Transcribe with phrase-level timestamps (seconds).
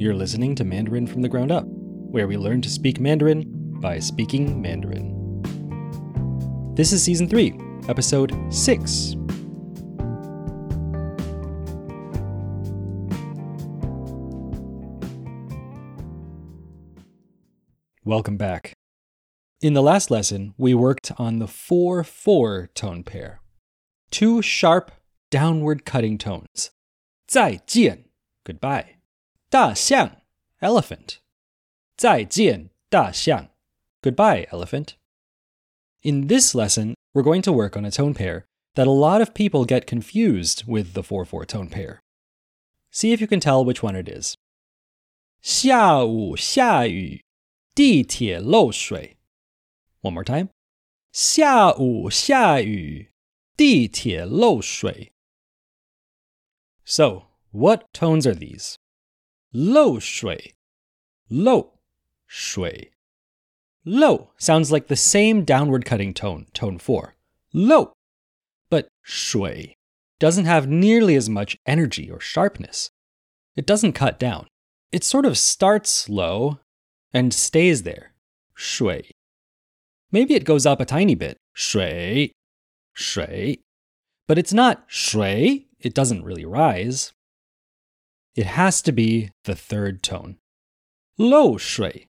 [0.00, 3.44] You're listening to Mandarin from the Ground Up, where we learn to speak Mandarin
[3.82, 5.12] by speaking Mandarin.
[6.74, 7.52] This is Season 3,
[7.86, 9.16] Episode 6.
[18.02, 18.72] Welcome back.
[19.60, 23.42] In the last lesson, we worked on the 4 4 tone pair.
[24.10, 24.92] Two sharp,
[25.30, 26.70] downward cutting tones.
[27.28, 28.06] 再见,
[28.44, 28.99] goodbye.
[29.49, 30.21] 大象,
[30.59, 31.19] elephant.
[31.97, 33.49] 再见,大象.
[34.01, 34.95] Goodbye, elephant.
[36.01, 38.45] In this lesson, we're going to work on a tone pair
[38.75, 41.99] that a lot of people get confused with the 4 4 tone pair.
[42.91, 44.35] See if you can tell which one it is.
[45.41, 47.23] 下午下雨，
[47.73, 49.17] 地铁漏水。
[50.01, 50.49] one more time.
[51.11, 53.11] 下午下雨，
[53.55, 55.13] 地铁漏水。
[56.83, 58.75] So, what tones are these?
[59.51, 60.55] 漏水，
[61.29, 61.79] 漏
[62.27, 62.91] 水。
[63.85, 67.15] Low sounds like the same downward cutting tone, tone 4.
[67.53, 67.93] Low.
[68.69, 69.77] But shui
[70.19, 72.89] doesn't have nearly as much energy or sharpness.
[73.55, 74.47] It doesn't cut down.
[74.91, 76.59] It sort of starts low
[77.13, 78.13] and stays there.
[78.55, 79.11] Shui.
[80.11, 81.37] Maybe it goes up a tiny bit.
[81.53, 82.31] Shui,
[82.93, 83.61] shui.
[84.27, 87.13] But it's not shui, it doesn't really rise.
[88.39, 90.37] It has to be the third tone.
[91.17, 92.07] Lo shui,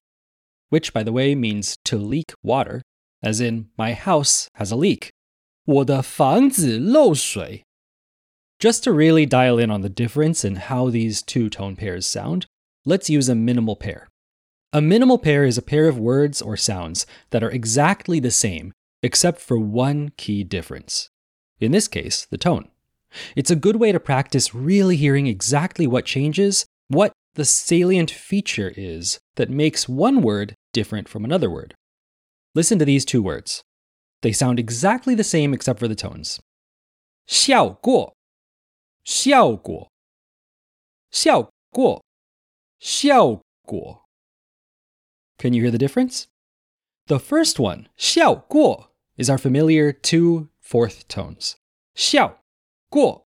[0.69, 2.81] which, by the way, means to leak water,
[3.23, 5.11] as in, my house has a leak.
[5.65, 7.63] 我的房子漏水.
[8.59, 12.45] Just to really dial in on the difference in how these two tone pairs sound,
[12.85, 14.07] let's use a minimal pair.
[14.73, 18.73] A minimal pair is a pair of words or sounds that are exactly the same,
[19.03, 21.09] except for one key difference.
[21.59, 22.69] In this case, the tone.
[23.35, 28.73] It's a good way to practice really hearing exactly what changes, what the salient feature
[28.75, 31.75] is that makes one word different from another word.
[32.55, 33.61] Listen to these two words.
[34.21, 36.39] They sound exactly the same except for the tones.
[37.27, 38.13] 效果,
[39.05, 39.87] 效果,
[41.11, 42.01] 效果,
[42.79, 44.01] 效果.
[45.37, 46.27] Can you hear the difference?
[47.07, 48.87] The first one, 笑过,
[49.17, 51.57] is our familiar two fourth tones.
[51.95, 52.37] 笑
[52.91, 53.23] 过.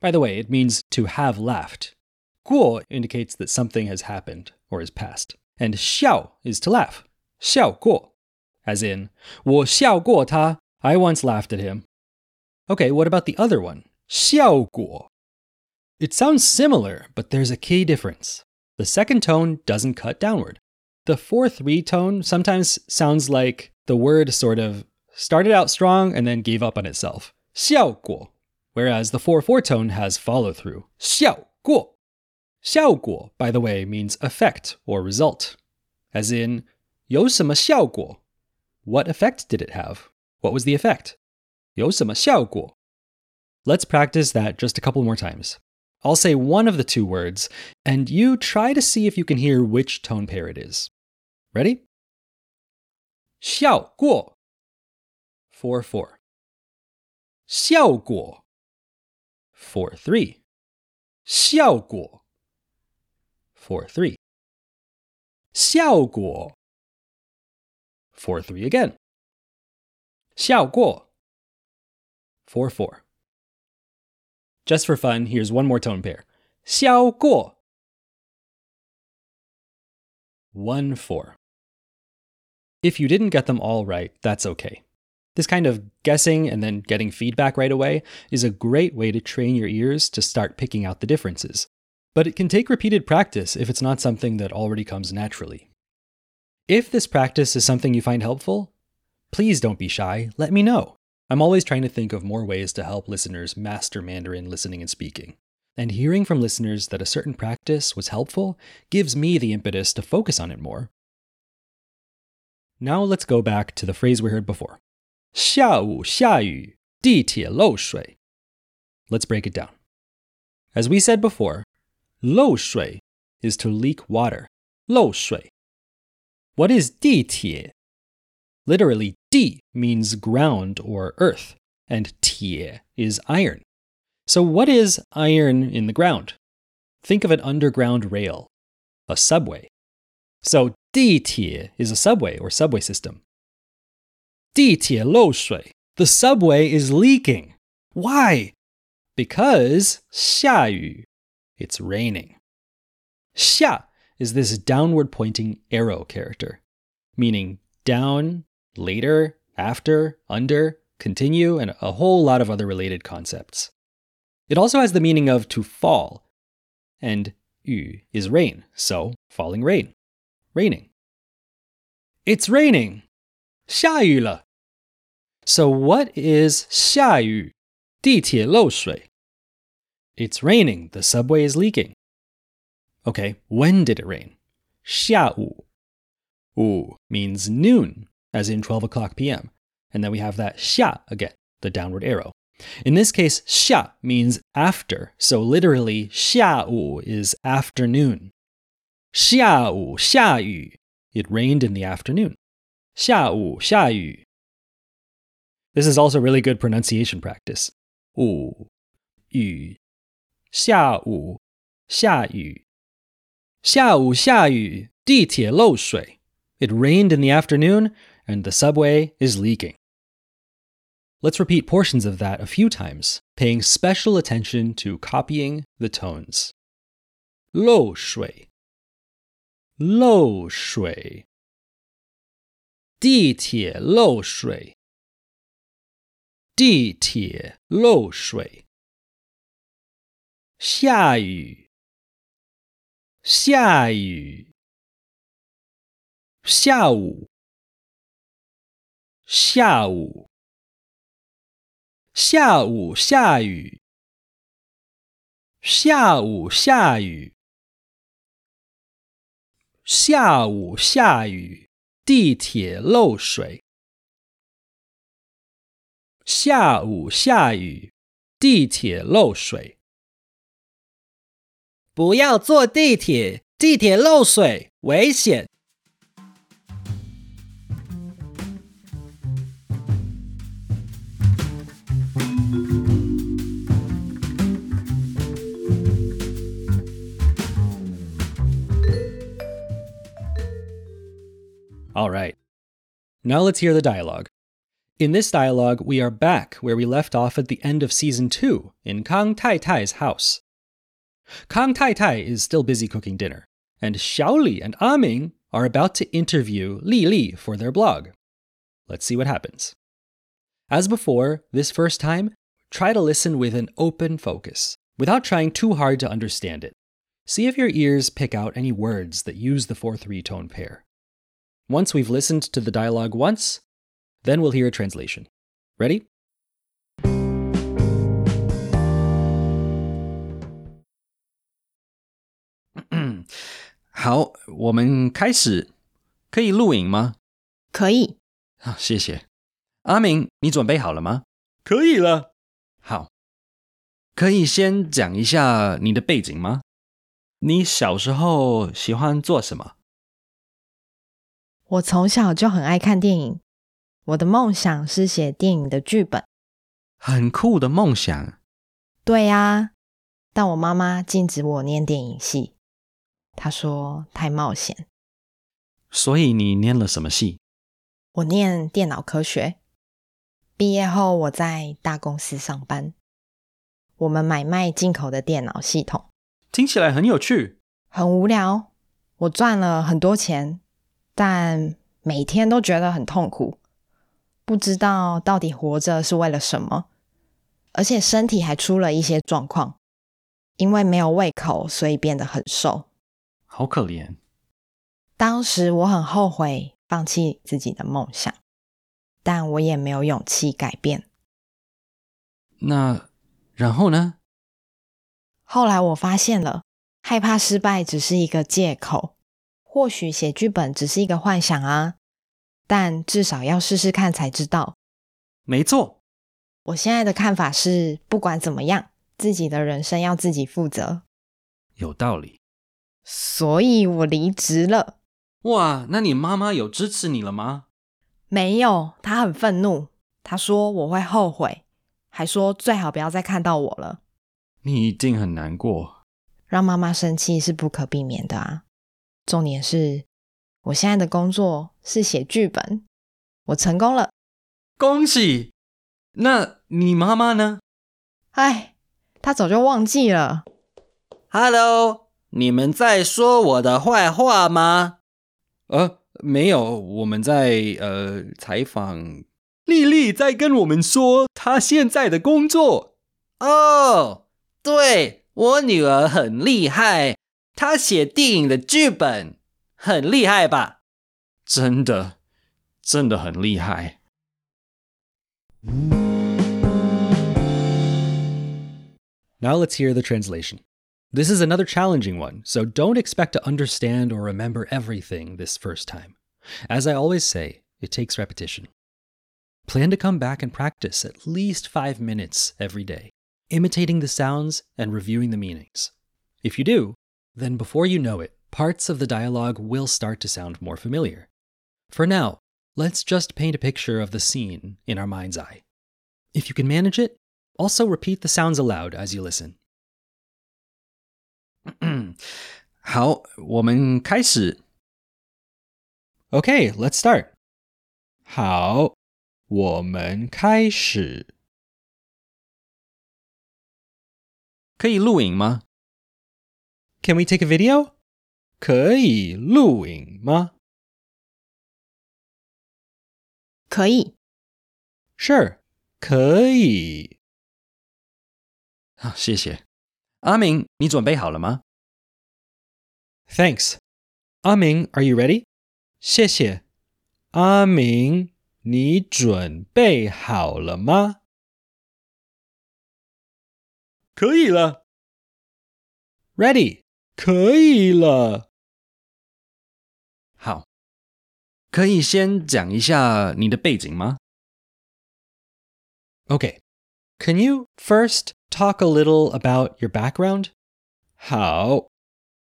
[0.00, 1.94] By the way, it means to have laughed.
[2.44, 5.36] 过 indicates that something has happened or is past.
[5.58, 7.04] And 笑 is to laugh.
[7.40, 8.12] 笑过.
[8.66, 9.10] As in,
[9.44, 11.84] 我笑过他, I once laughed at him.
[12.68, 13.84] Okay, what about the other one?
[14.08, 15.08] 效果.
[16.00, 18.42] It sounds similar, but there's a key difference.
[18.76, 20.58] The second tone doesn't cut downward.
[21.06, 24.84] The 4 3 tone sometimes sounds like the word sort of
[25.14, 27.32] started out strong and then gave up on itself.
[27.54, 28.32] 效果.
[28.78, 30.84] Whereas the 4 4 tone has follow through.
[30.98, 31.94] 效果.
[32.60, 35.56] 效果, by the way, means effect or result.
[36.12, 36.64] As in,
[37.06, 38.22] 有什么效果?
[38.84, 40.08] What effect did it have?
[40.40, 41.16] What was the effect?
[41.74, 42.76] 有什么效果?
[43.64, 45.58] Let's practice that just a couple more times.
[46.02, 47.48] I'll say one of the two words,
[47.84, 50.90] and you try to see if you can hear which tone pair it is.
[51.54, 51.84] Ready?
[53.40, 54.36] 效果
[55.50, 56.18] 4 4.
[57.46, 58.44] 效果
[59.58, 60.40] 4 3.
[61.24, 62.22] 效果
[63.54, 64.16] 4 3.
[65.52, 66.52] 效果
[68.12, 68.94] 4 3 again.
[70.36, 71.06] 效果
[72.46, 73.02] 4 4.
[74.66, 76.24] Just for fun, here's one more tone pair.
[76.64, 77.56] 效果
[80.52, 81.36] 1 4.
[82.82, 84.82] If you didn't get them all right, that's okay.
[85.39, 89.21] This kind of guessing and then getting feedback right away is a great way to
[89.21, 91.67] train your ears to start picking out the differences.
[92.13, 95.69] But it can take repeated practice if it's not something that already comes naturally.
[96.67, 98.73] If this practice is something you find helpful,
[99.31, 100.97] please don't be shy, let me know.
[101.29, 104.89] I'm always trying to think of more ways to help listeners master Mandarin listening and
[104.89, 105.37] speaking.
[105.77, 108.59] And hearing from listeners that a certain practice was helpful
[108.89, 110.89] gives me the impetus to focus on it more
[112.81, 114.79] now let's go back to the phrase we heard before.
[115.32, 118.16] 下午下雨，地铁漏水.
[119.08, 119.70] Let's break it down.
[120.74, 121.64] As we said before,
[122.20, 123.00] 漏水
[123.40, 124.46] is to leak water.
[124.86, 125.50] 漏水.
[126.56, 127.72] What is 地铁?
[128.66, 131.54] Literally, 地 means ground or earth,
[131.88, 133.62] and 铁 is iron.
[134.26, 136.34] So, what is iron in the ground?
[137.02, 138.46] Think of an underground rail,
[139.08, 139.68] a subway.
[140.40, 143.22] So 地铁 is a subway or subway system.
[144.54, 145.72] 地铁漏水.
[145.96, 147.54] The subway is leaking.
[147.92, 148.52] Why?
[149.16, 151.04] Because 下雨.
[151.58, 152.36] It's raining.
[153.36, 153.84] xia
[154.18, 156.60] is this downward pointing arrow character,
[157.16, 158.44] meaning down,
[158.76, 163.70] later, after, under, continue, and a whole lot of other related concepts.
[164.48, 166.28] It also has the meaning of to fall,
[167.00, 167.32] and
[167.62, 169.94] yu is rain, so falling rain,
[170.54, 170.90] raining.
[172.26, 173.02] It's raining.
[173.68, 174.44] 下雨了.
[175.44, 177.52] So what is 下雨?
[178.00, 179.10] 地铁漏水.
[180.16, 180.90] It's raining.
[180.90, 181.92] The subway is leaking.
[183.04, 184.36] Okay, when did it rain?
[184.82, 185.64] 下午.
[186.56, 189.50] U means noon, as in 12 o'clock p.m.
[189.92, 191.32] And then we have that 下 again,
[191.62, 192.32] the downward arrow.
[192.84, 198.30] In this case, 下 means after, so literally 下午 is afternoon.
[199.12, 200.76] 下午下雨.
[201.12, 202.34] It rained in the afternoon.
[202.98, 204.24] 下午下雨.
[205.74, 207.70] This is also really good pronunciation practice.
[208.14, 208.68] 午
[209.28, 209.80] 雨
[210.50, 211.40] 下午
[211.88, 212.64] 下雨
[213.62, 216.20] 下午下雨地铁漏水
[216.60, 217.92] It rained in the afternoon
[218.26, 219.74] and the subway is leaking.
[221.20, 226.52] Let's repeat portions of that a few times, paying special attention to copying the tones.
[227.52, 228.48] 漏水
[229.78, 231.26] 漏水
[232.99, 234.77] 地铁漏水。
[236.53, 238.65] 地铁漏水。
[240.57, 241.69] 下雨。
[243.23, 244.51] 下雨。
[246.43, 247.29] 下午。
[249.25, 250.29] 下午。
[252.13, 253.81] 下午下雨，
[255.61, 257.33] 下午下雨，
[259.85, 261.68] 下午下雨，
[262.09, 263.63] 地铁漏水。
[266.25, 267.93] 下午下雨，
[268.39, 269.77] 地铁漏水。
[271.93, 275.47] 不要坐地铁，地铁漏水，危险。
[291.99, 292.37] All right.
[293.25, 294.29] Now let's hear the dialogue.
[294.99, 298.29] In this dialogue, we are back where we left off at the end of season
[298.29, 300.39] 2 in Kang Tai Tai's house.
[301.49, 303.43] Kang Tai Tai is still busy cooking dinner,
[303.81, 308.11] and Xiao Li and Aming are about to interview Li Li for their blog.
[308.87, 309.73] Let's see what happens.
[310.69, 312.33] As before, this first time,
[312.71, 316.71] try to listen with an open focus, without trying too hard to understand it.
[317.25, 320.85] See if your ears pick out any words that use the 4 3 tone pair.
[321.68, 323.58] Once we've listened to the dialogue once,
[324.22, 325.26] then we'll hear a translation.
[325.78, 326.06] Ready?
[333.90, 335.70] 好，我们开始。
[336.30, 337.14] 可以录影吗？
[337.72, 338.18] 可以。
[338.58, 339.26] 啊，谢谢。
[339.82, 341.22] 阿明，你准备好了吗？
[341.62, 342.34] 可以了。
[342.80, 343.10] 好，
[344.14, 346.60] 可以先讲一下你的背景吗？
[347.38, 349.76] 你小时候喜欢做什么？
[351.71, 353.39] 我从小就很爱看电影，
[354.05, 356.23] 我的梦想是写电影的剧本。
[356.97, 358.39] 很酷的梦想。
[359.03, 359.71] 对呀，
[360.33, 362.55] 但我妈妈禁止我念电影系，
[363.35, 364.87] 她说太冒险。
[365.91, 367.39] 所以你念了什么系？
[368.13, 369.59] 我念电脑科学。
[370.57, 372.93] 毕业后我在大公司上班，
[373.97, 376.05] 我们买卖进口的电脑系统。
[376.51, 377.59] 听起来很有趣。
[377.89, 378.71] 很无聊，
[379.17, 380.59] 我赚了很多钱，
[381.19, 383.57] 但每天都觉得很痛苦，
[384.45, 386.85] 不知道到底活着是为了什么，
[387.73, 389.75] 而且身体还出了一些状况，
[390.55, 392.85] 因为没有胃口，所以变得很瘦。
[393.45, 394.15] 好可怜。
[395.17, 398.33] 当时我很后悔放弃自己的梦想，
[399.21, 401.03] 但我也没有勇气改变。
[402.59, 403.09] 那
[403.53, 404.13] 然后呢？
[405.43, 406.63] 后来我发现了，
[407.01, 409.17] 害怕失败只是一个借口，
[409.71, 411.93] 或许写剧本只是一个幻想啊，
[412.65, 414.73] 但至少要试试看才知道。
[415.43, 416.01] 没错，
[416.63, 421.03] 我现在的看法是，不管怎么样，自己的人生要自己负责。
[421.75, 422.39] 有道理。
[423.03, 424.97] 所以我离职了。
[425.43, 427.65] 哇，那你妈妈有支持你了吗？
[428.27, 429.89] 没有，她很愤怒，
[430.23, 431.63] 她说我会后悔，
[432.09, 434.01] 还说最好不要再看到我了。
[434.63, 436.07] 你一定很难过。
[436.47, 438.63] 让妈妈生气是不可避免的啊。
[439.29, 440.05] 重点是
[440.63, 442.83] 我现在的工作是写剧本，
[443.45, 444.09] 我成功了。
[444.75, 445.51] 恭喜！
[446.13, 447.59] 那你妈妈呢？
[448.31, 448.73] 唉，
[449.21, 450.45] 她早就忘记了。
[451.27, 454.97] Hello，你们在说我的坏话吗？
[455.67, 459.23] 呃，没有，我们在呃采访
[459.65, 462.95] 丽丽，在跟我们说她现在的工作。
[463.39, 464.25] 哦，
[464.63, 467.15] 对我女儿很厉害，
[467.58, 469.38] 她写电影的剧本
[469.74, 470.80] 很厉害吧？
[471.44, 472.18] 真的，
[472.82, 474.00] 真的很厉害。
[479.40, 480.60] Now let's hear the translation.
[481.12, 485.86] This is another challenging one, so don't expect to understand or remember everything this first
[485.86, 486.16] time.
[486.68, 488.68] As I always say, it takes repetition.
[489.66, 493.10] Plan to come back and practice at least five minutes every day,
[493.48, 495.92] imitating the sounds and reviewing the meanings.
[496.42, 496.94] If you do,
[497.38, 501.28] then before you know it, parts of the dialogue will start to sound more familiar.
[501.90, 502.38] For now,
[502.76, 505.62] let's just paint a picture of the scene in our mind's eye.
[506.32, 507.16] If you can manage it,
[507.58, 509.56] also repeat the sounds aloud as you listen.
[512.80, 514.58] 好，我们开始。
[516.30, 517.32] Okay, let's start.
[518.24, 518.96] 好，
[519.46, 521.26] 我们开始。
[524.76, 525.62] 可以录影吗？
[527.02, 527.94] Can we take a video?
[528.58, 530.52] 可以录影吗
[533.68, 534.14] 可以，
[535.18, 535.58] ？Sure，
[536.00, 537.18] 可以。
[538.96, 539.66] 啊，谢谢。
[540.20, 541.62] 阿明，你准备好了吗？
[543.26, 543.76] Thanks.
[544.42, 545.44] 阿明，Are you ready?
[546.00, 546.64] 谢谢。
[547.32, 548.32] 阿明，
[548.62, 551.20] 你准备好了吗？
[554.14, 554.86] 可以了。
[556.36, 556.82] Ready，
[557.21, 558.49] 可以了。
[560.37, 560.65] 好，
[561.69, 564.19] 可以先讲一下你的背景吗
[566.27, 566.59] ？Okay.
[567.17, 570.51] Can you first talk a little about your background?
[571.17, 571.89] 好，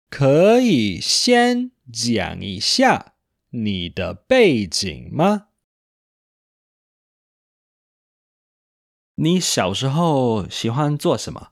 [0.08, 3.12] 可以先讲一下
[3.50, 5.48] 你的背景吗？
[9.16, 11.51] 你小时候喜欢做什么？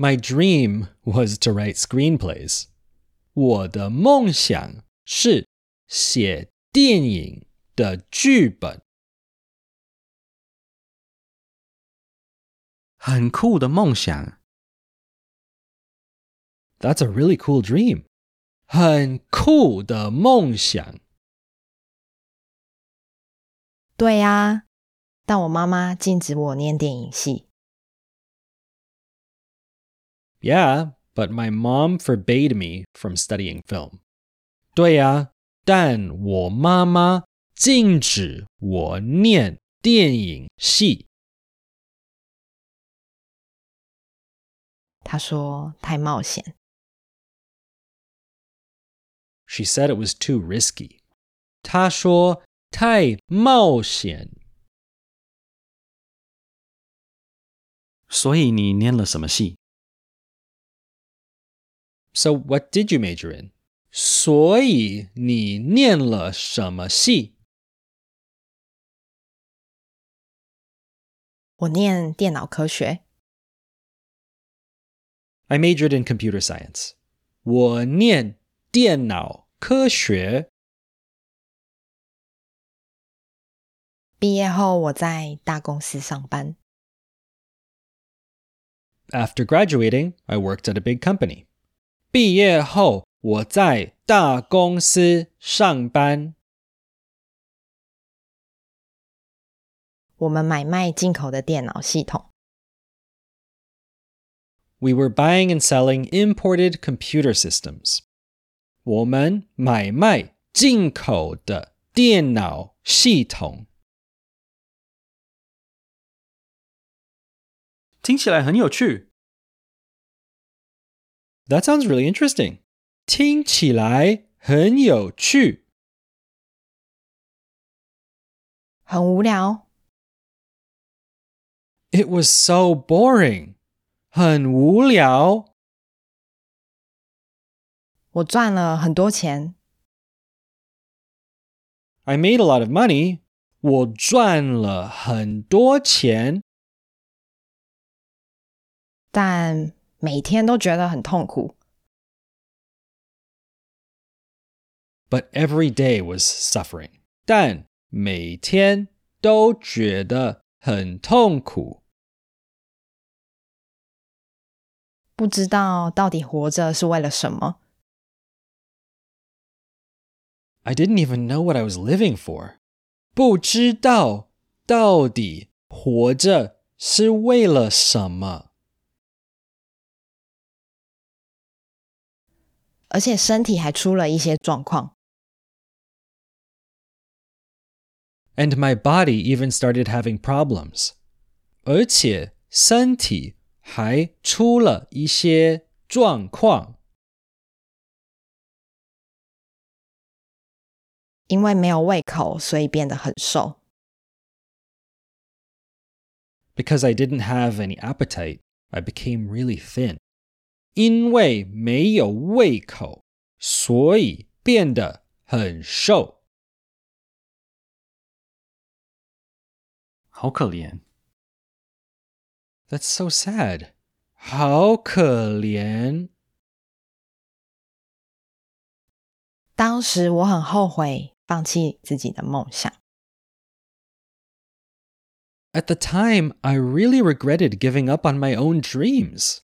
[0.00, 2.66] My dream was to write screenplays.
[3.32, 5.46] 我的梦想是
[5.86, 8.82] 写电影的剧本。
[12.96, 14.38] 很酷的梦想。
[16.78, 18.04] That's a really cool dream.
[18.66, 20.98] 很酷的梦想。
[23.96, 24.66] 对呀，
[25.24, 27.48] 但我妈妈禁止我念电影系。
[30.40, 34.00] Yeah, but my mom forbade me from studying film.
[34.74, 35.32] 对呀，
[35.64, 41.06] 但我妈妈禁止我念电影系。
[45.02, 46.54] 她说太冒险。
[49.46, 51.00] She said it was too risky.
[51.62, 54.30] 她说太冒险。
[58.08, 59.56] 所以你念了什么系？
[62.12, 63.52] So what did you major in?
[63.90, 67.34] 所以你念了什么系？
[71.56, 73.02] 我念电脑科学。
[75.46, 76.92] I majored in computer science.
[77.42, 78.38] 我念
[78.70, 80.50] 电脑科学。
[84.18, 86.56] 毕业后我在大公司上班。
[89.08, 91.46] After graduating, I worked at a big company.
[92.11, 96.35] 毕业后，我在大公司上班。
[100.17, 102.33] 我们买卖进口的电脑系统。
[104.79, 107.99] We were buying and selling imported computer systems.
[108.83, 113.67] 我们买卖进口的电脑系统。
[118.01, 119.10] 听起来很有趣。
[121.48, 122.58] That sounds really interesting.
[123.06, 125.64] 听起来很有趣。
[128.82, 129.66] 很无聊。
[131.90, 133.54] It was so boring.
[134.10, 135.54] 很无聊。
[138.12, 139.54] 我赚了很多钱，
[142.04, 143.20] I made a lot of money.
[143.60, 146.42] 我赚了很多钱，
[149.10, 151.55] 但 每天都觉得很痛苦。
[155.11, 157.01] but every day was suffering.
[157.25, 158.87] 但每天
[159.19, 161.83] 都觉得很痛苦，
[165.15, 167.59] 不知道到底活着是为了什么。
[170.63, 172.59] I didn't even know what I was living for.
[173.13, 174.31] 不知道
[174.65, 178.50] 到底活着是为了什么，
[182.90, 184.94] 而且身体还出了一些状况。
[188.36, 190.92] and my body even started having problems.
[191.62, 196.78] 而且身体还出了一些状况，
[201.26, 203.60] 因为没有胃口，所以变得很瘦。
[206.56, 209.98] because I didn't have any appetite, I became really thin.
[210.74, 213.04] 因为没有胃口，
[213.38, 216.22] 所以变得很瘦。
[220.08, 220.80] 好可怜。
[222.68, 223.72] That's so sad.
[224.12, 226.08] 好可怜。
[229.54, 232.72] 当时我很后悔放弃自己的梦想。
[235.52, 239.38] At the time, I really regretted giving up on my own dreams.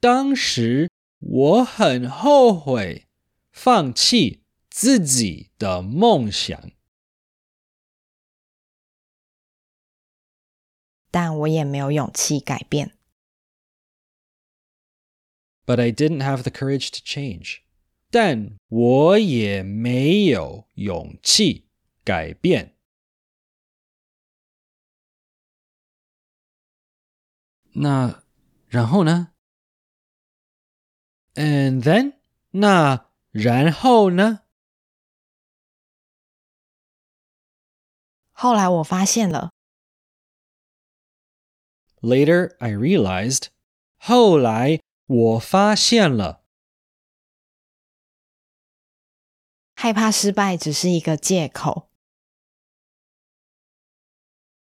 [0.00, 3.08] 当时我很后悔
[3.50, 6.70] 放弃自己的梦想，
[11.10, 12.98] 但我也没有勇气改变。
[15.68, 17.60] but I didn't have the courage to change.
[18.10, 21.68] 但我也没有勇气
[22.04, 22.74] 改变。
[27.72, 28.24] 那
[28.66, 29.34] 然后呢
[31.37, 32.13] ？And then，
[32.51, 34.41] 那然后呢？
[38.31, 39.51] 后来我发现了，
[42.01, 43.47] Later, I realized.
[43.95, 46.43] 后来我发现了，
[49.75, 51.89] 害怕失败只是一个借口。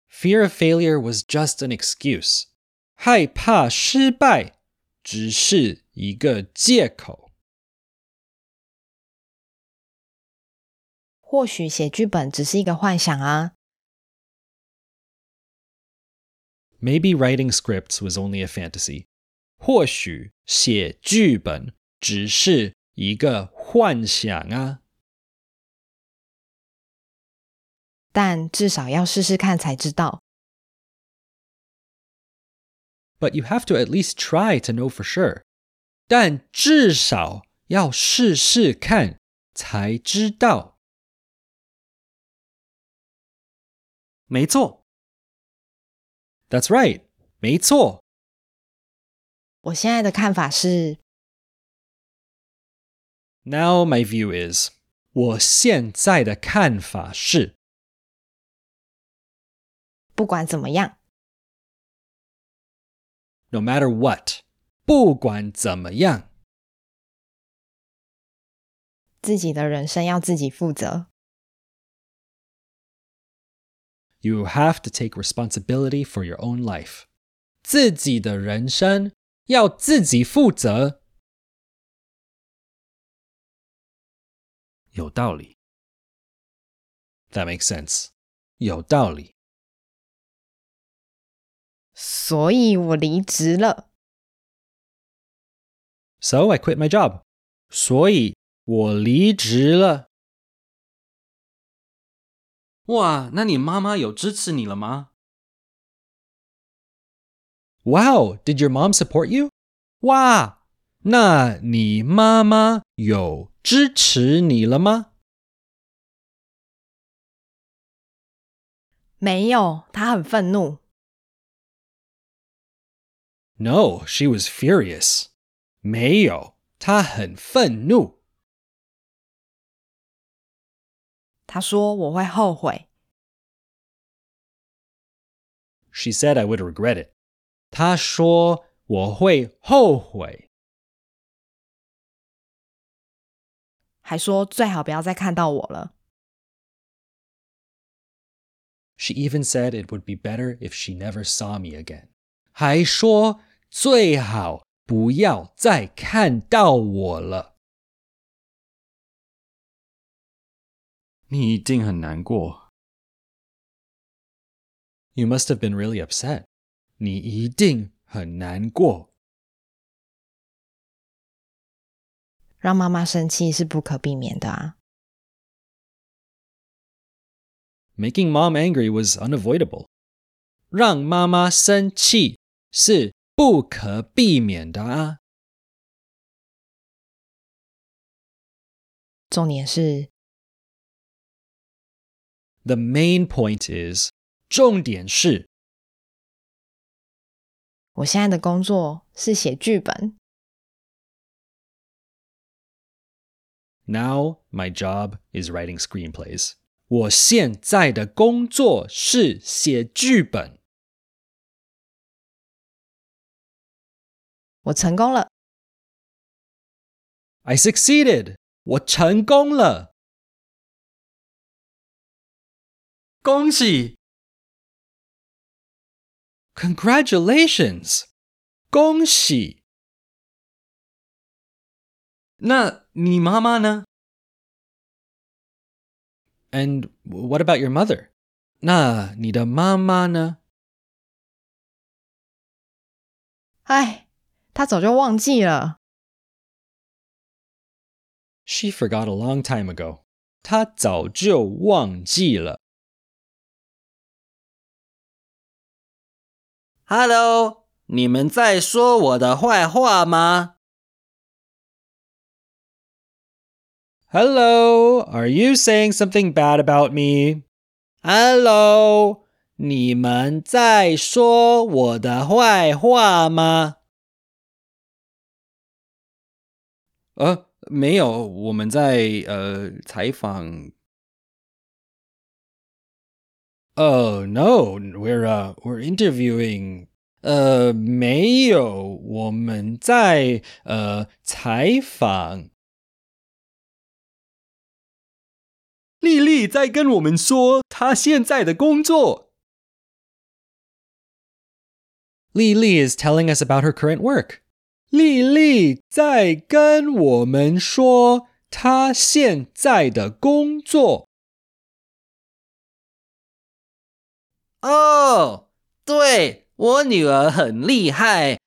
[0.07, 2.45] fear of failure was just an excuse.
[2.95, 4.59] 害怕失败
[5.03, 7.32] 只是 一个借口。
[11.20, 13.54] 或许写剧本只是一个幻想啊。
[16.80, 19.06] Maybe writing scripts was only a fantasy.
[19.56, 24.80] 或许写剧本只是一个幻想啊。
[28.12, 30.22] 但至少要试试看才知道。
[33.18, 35.43] But you have to at least try to know for sure.
[36.06, 39.18] 但至少要试试看
[39.54, 40.78] 才知道。
[44.26, 44.84] 没错。
[46.48, 47.04] That's right.
[47.38, 48.02] 没错。
[49.62, 50.98] 我现在的看法是
[53.42, 54.70] ，Now my view is，
[55.10, 57.56] 我现在的看法是，
[60.14, 60.98] 不管怎么样
[63.48, 64.43] ，no matter what，
[64.84, 66.30] 不管怎么样，
[69.22, 71.06] 自己的人生要自己负责。
[74.20, 77.04] You have to take responsibility for your own life.
[77.62, 79.12] 自己的人生
[79.46, 81.02] 要自己负责。
[84.90, 85.56] 有道理。
[87.30, 88.08] That makes sense.
[88.58, 89.34] 有道理。
[91.94, 93.93] 所以我离职了。
[96.23, 97.21] So I quit my job.
[97.69, 100.09] 所以我离职了。
[102.85, 105.11] 哇，那你妈妈有支持你了吗？
[107.83, 109.49] Wow, did your mom support you?
[110.01, 110.63] 哇，
[111.03, 115.13] 那你妈妈有支持你了吗
[119.17, 120.79] 没有，他很愤怒。
[123.57, 125.27] ？No, she was furious.
[125.86, 128.22] 没有，他很愤怒。
[131.46, 132.88] 他说我会后悔。
[135.92, 137.12] She said I would regret it.
[137.70, 140.50] 他说我会后悔。
[144.00, 145.94] 还说最好不要再看到我了。
[148.96, 152.08] She even said it would be better if she never saw me again.
[152.52, 157.56] 还说最好不要再看到我了。
[161.28, 162.70] 你一定很难过。
[165.14, 166.44] You must have been really upset.
[166.98, 169.10] 你一定很难过。
[172.58, 174.76] 让妈妈生气是不可避免的啊。
[177.96, 179.86] Making mom angry was unavoidable.
[180.68, 182.38] 让妈妈生气
[182.72, 185.18] 是不可避免的啊。
[189.28, 190.10] 重点是
[192.62, 194.10] The main point is
[194.48, 195.48] 重点是
[197.94, 200.16] 我现在的工作是写剧本
[203.86, 206.52] ，Now my job is writing screenplays.
[206.86, 210.63] 我现在的工作是写剧本。
[214.64, 215.30] 我成功了。
[217.42, 218.36] I succeeded.
[218.62, 219.94] 我成功了。
[223.22, 223.98] 恭喜
[226.54, 228.04] ！Congratulations.
[228.70, 229.62] 恭喜。
[232.36, 233.84] 那你妈妈呢
[236.50, 238.10] ？And what about your mother?
[238.60, 240.38] 那你的妈妈呢？
[243.64, 244.08] 唉，
[244.53, 245.79] 他早就忘记了。
[248.45, 250.03] She forgot a long time ago.
[250.41, 252.59] 她早就忘记了。
[256.85, 260.55] Hello，你们在说我的坏话吗？
[264.07, 267.43] Hello, are you saying something bad about me?
[268.01, 269.25] Hello，
[269.57, 273.75] 你们在说我的坏话吗？
[277.15, 280.71] 呃，没有，我们在呃采访。
[283.75, 286.87] Oh no, we're uh we're interviewing.
[287.21, 292.49] 呃，没有，我们在呃采访。
[295.99, 299.33] 丽丽在跟我们说她现在的工作。
[302.31, 304.41] Li Li is telling us about her current work.
[304.96, 311.08] 丽丽在跟我们说她现在的工作。
[314.60, 315.48] 哦，
[315.84, 318.38] 对，我女儿很厉害。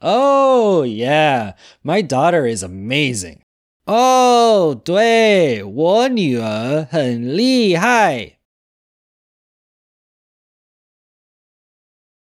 [0.00, 3.38] Oh yeah, my daughter is amazing.
[3.86, 8.39] 哦，对，我女儿很厉害。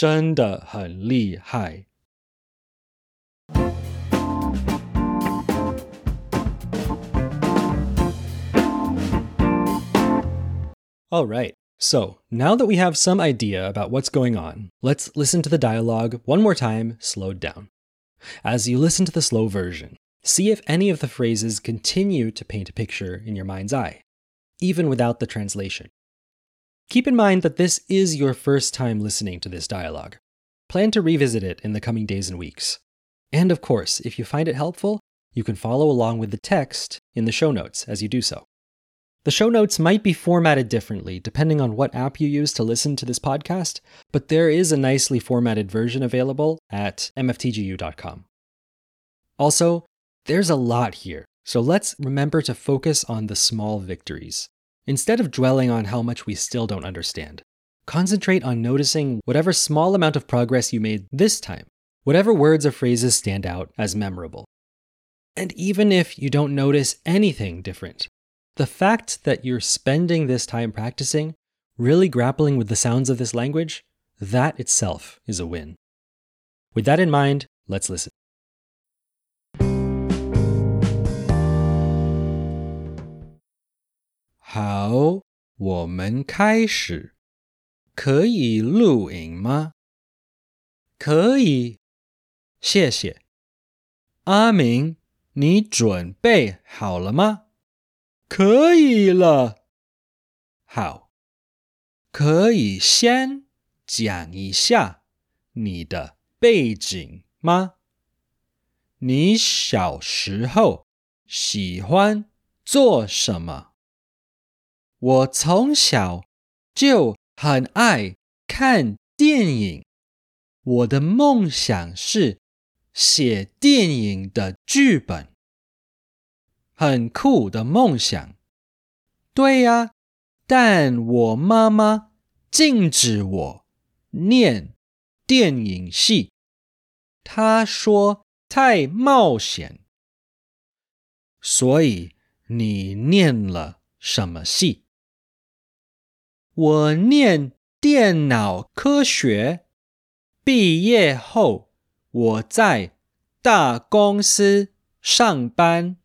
[0.00, 1.86] 真的很厉害。
[11.10, 11.54] All right.
[11.78, 15.58] So, now that we have some idea about what's going on, let's listen to the
[15.58, 17.68] dialogue one more time, slowed down.
[18.42, 22.44] As you listen to the slow version, see if any of the phrases continue to
[22.44, 24.00] paint a picture in your mind's eye,
[24.60, 25.88] even without the translation.
[26.91, 30.17] Keep in mind that this is your first time listening to this dialogue.
[30.67, 32.79] Plan to revisit it in the coming days and weeks.
[33.31, 34.99] And of course, if you find it helpful,
[35.33, 38.43] you can follow along with the text in the show notes as you do so.
[39.23, 42.97] The show notes might be formatted differently depending on what app you use to listen
[42.97, 43.79] to this podcast,
[44.11, 48.25] but there is a nicely formatted version available at mftgu.com.
[49.39, 49.85] Also,
[50.25, 54.49] there's a lot here, so let's remember to focus on the small victories.
[54.87, 57.43] Instead of dwelling on how much we still don't understand,
[57.85, 61.67] concentrate on noticing whatever small amount of progress you made this time,
[62.03, 64.45] whatever words or phrases stand out as memorable.
[65.35, 68.07] And even if you don't notice anything different,
[68.55, 71.35] the fact that you're spending this time practicing,
[71.77, 73.83] really grappling with the sounds of this language,
[74.19, 75.75] that itself is a win.
[76.73, 78.10] With that in mind, let's listen.
[84.53, 85.21] 好，
[85.55, 87.15] 我们开始。
[87.95, 89.71] 可以录影吗？
[90.99, 91.79] 可以，
[92.59, 93.21] 谢谢。
[94.25, 94.97] 阿明，
[95.35, 97.45] 你准备好了吗？
[98.27, 99.63] 可以了。
[100.65, 101.09] 好，
[102.11, 103.45] 可以先
[103.87, 105.03] 讲一下
[105.53, 107.75] 你的背景吗？
[108.97, 110.85] 你小时候
[111.25, 112.29] 喜欢
[112.65, 113.70] 做什么？
[115.01, 116.25] 我从小
[116.75, 119.83] 就很爱看电影，
[120.63, 122.39] 我的梦想是
[122.93, 125.33] 写电影的剧本，
[126.75, 128.35] 很酷的梦想。
[129.33, 129.89] 对呀，
[130.45, 132.11] 但我妈妈
[132.51, 133.65] 禁止我
[134.11, 134.75] 念
[135.25, 136.31] 电影系，
[137.23, 139.79] 她说太冒险。
[141.41, 142.13] 所以
[142.49, 144.80] 你念了什么系？
[146.53, 149.65] 我念电脑科学，
[150.43, 151.71] 毕业后
[152.11, 152.97] 我在
[153.41, 155.95] 大公司上班。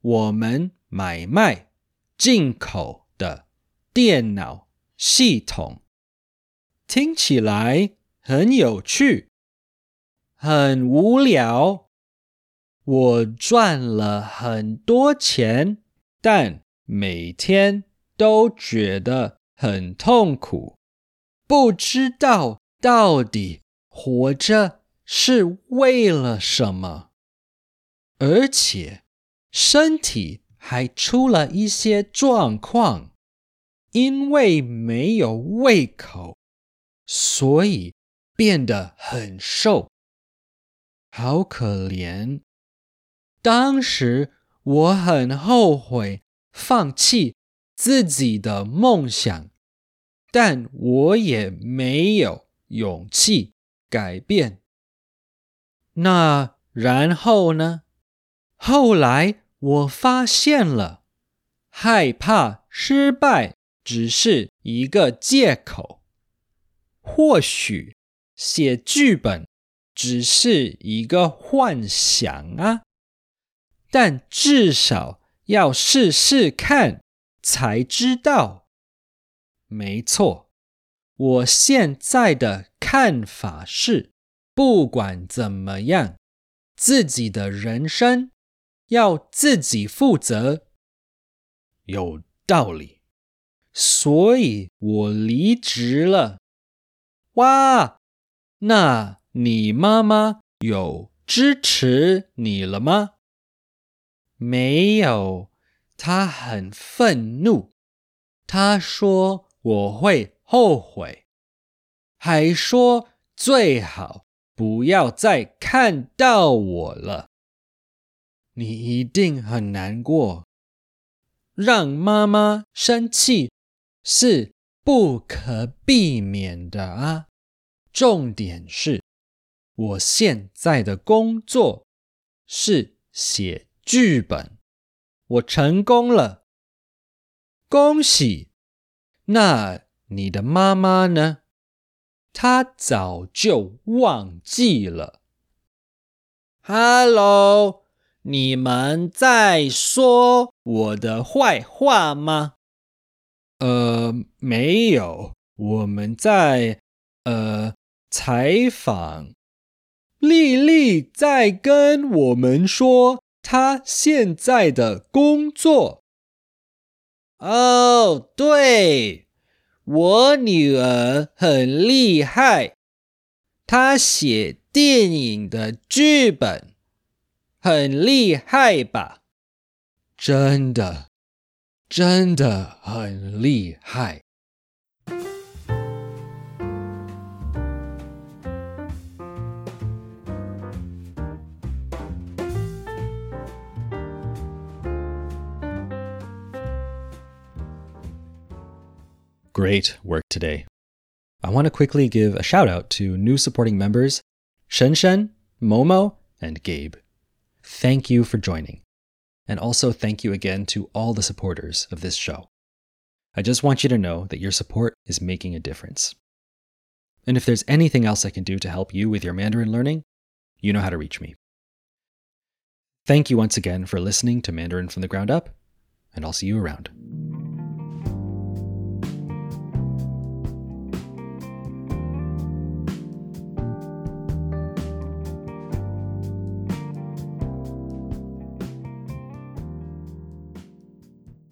[0.00, 1.70] 我们买卖
[2.18, 3.46] 进口的
[3.92, 5.82] 电脑系统，
[6.88, 9.28] 听起来很有趣，
[10.34, 11.88] 很无聊。
[12.82, 15.78] 我赚了很多钱，
[16.20, 17.84] 但每天
[18.16, 19.38] 都觉得。
[19.56, 20.76] 很痛苦，
[21.46, 27.10] 不知道到底活着是为了什么，
[28.18, 29.04] 而且
[29.50, 33.12] 身体还出了一些状况，
[33.92, 36.36] 因为没有胃口，
[37.06, 37.94] 所以
[38.34, 39.90] 变得很瘦，
[41.10, 42.40] 好可怜。
[43.40, 47.36] 当时我很后悔放弃。
[47.84, 49.50] 自己的梦想，
[50.30, 53.52] 但我也没有勇气
[53.90, 54.62] 改变。
[55.92, 57.82] 那然后呢？
[58.56, 61.02] 后来我发现了，
[61.68, 66.00] 害怕失败只是一个借口。
[67.02, 67.98] 或许
[68.34, 69.46] 写剧本
[69.94, 72.84] 只是一个幻想啊，
[73.90, 77.03] 但至少要试试看。
[77.44, 78.66] 才知道，
[79.66, 80.50] 没错。
[81.16, 84.10] 我现在的看法是，
[84.54, 86.16] 不管怎么样，
[86.74, 88.30] 自己的人生
[88.88, 90.66] 要自己负责。
[91.84, 93.02] 有道理，
[93.74, 96.38] 所以我离职了。
[97.34, 97.98] 哇，
[98.60, 103.16] 那你妈妈有支持你了吗？
[104.36, 105.50] 没有。
[106.06, 107.72] 他很愤怒，
[108.46, 111.24] 他说我会后悔，
[112.18, 117.30] 还说最好不要再看到我了。
[118.52, 120.46] 你一定很难过，
[121.54, 123.50] 让妈妈生气
[124.02, 127.28] 是不可避免的啊。
[127.94, 129.02] 重点是，
[129.74, 131.86] 我现在的工作
[132.46, 134.53] 是写剧本。
[135.26, 136.44] 我成功了，
[137.70, 138.50] 恭喜！
[139.26, 141.38] 那你的妈妈呢？
[142.34, 145.22] 她早就忘记了。
[146.60, 147.86] Hello，
[148.22, 152.56] 你们在说我的坏话吗？
[153.60, 156.80] 呃，没有，我们在
[157.22, 157.74] 呃
[158.10, 159.32] 采访。
[160.18, 163.23] 丽丽在跟我们说。
[163.46, 166.02] 他现在的工作
[167.36, 169.28] 哦，对，
[169.84, 172.74] 我女儿很厉害，
[173.66, 176.74] 她写电影的剧本，
[177.60, 179.20] 很厉害吧？
[180.16, 181.10] 真的，
[181.86, 184.23] 真的很厉害。
[199.54, 200.66] Great work today.
[201.40, 204.20] I want to quickly give a shout out to new supporting members
[204.66, 205.30] Shen Shen,
[205.62, 206.96] Momo, and Gabe.
[207.62, 208.80] Thank you for joining.
[209.46, 212.48] And also thank you again to all the supporters of this show.
[213.36, 216.16] I just want you to know that your support is making a difference.
[217.24, 220.02] And if there's anything else I can do to help you with your Mandarin learning,
[220.58, 221.36] you know how to reach me.
[223.06, 225.50] Thank you once again for listening to Mandarin from the Ground Up,
[226.12, 227.43] and I'll see you around.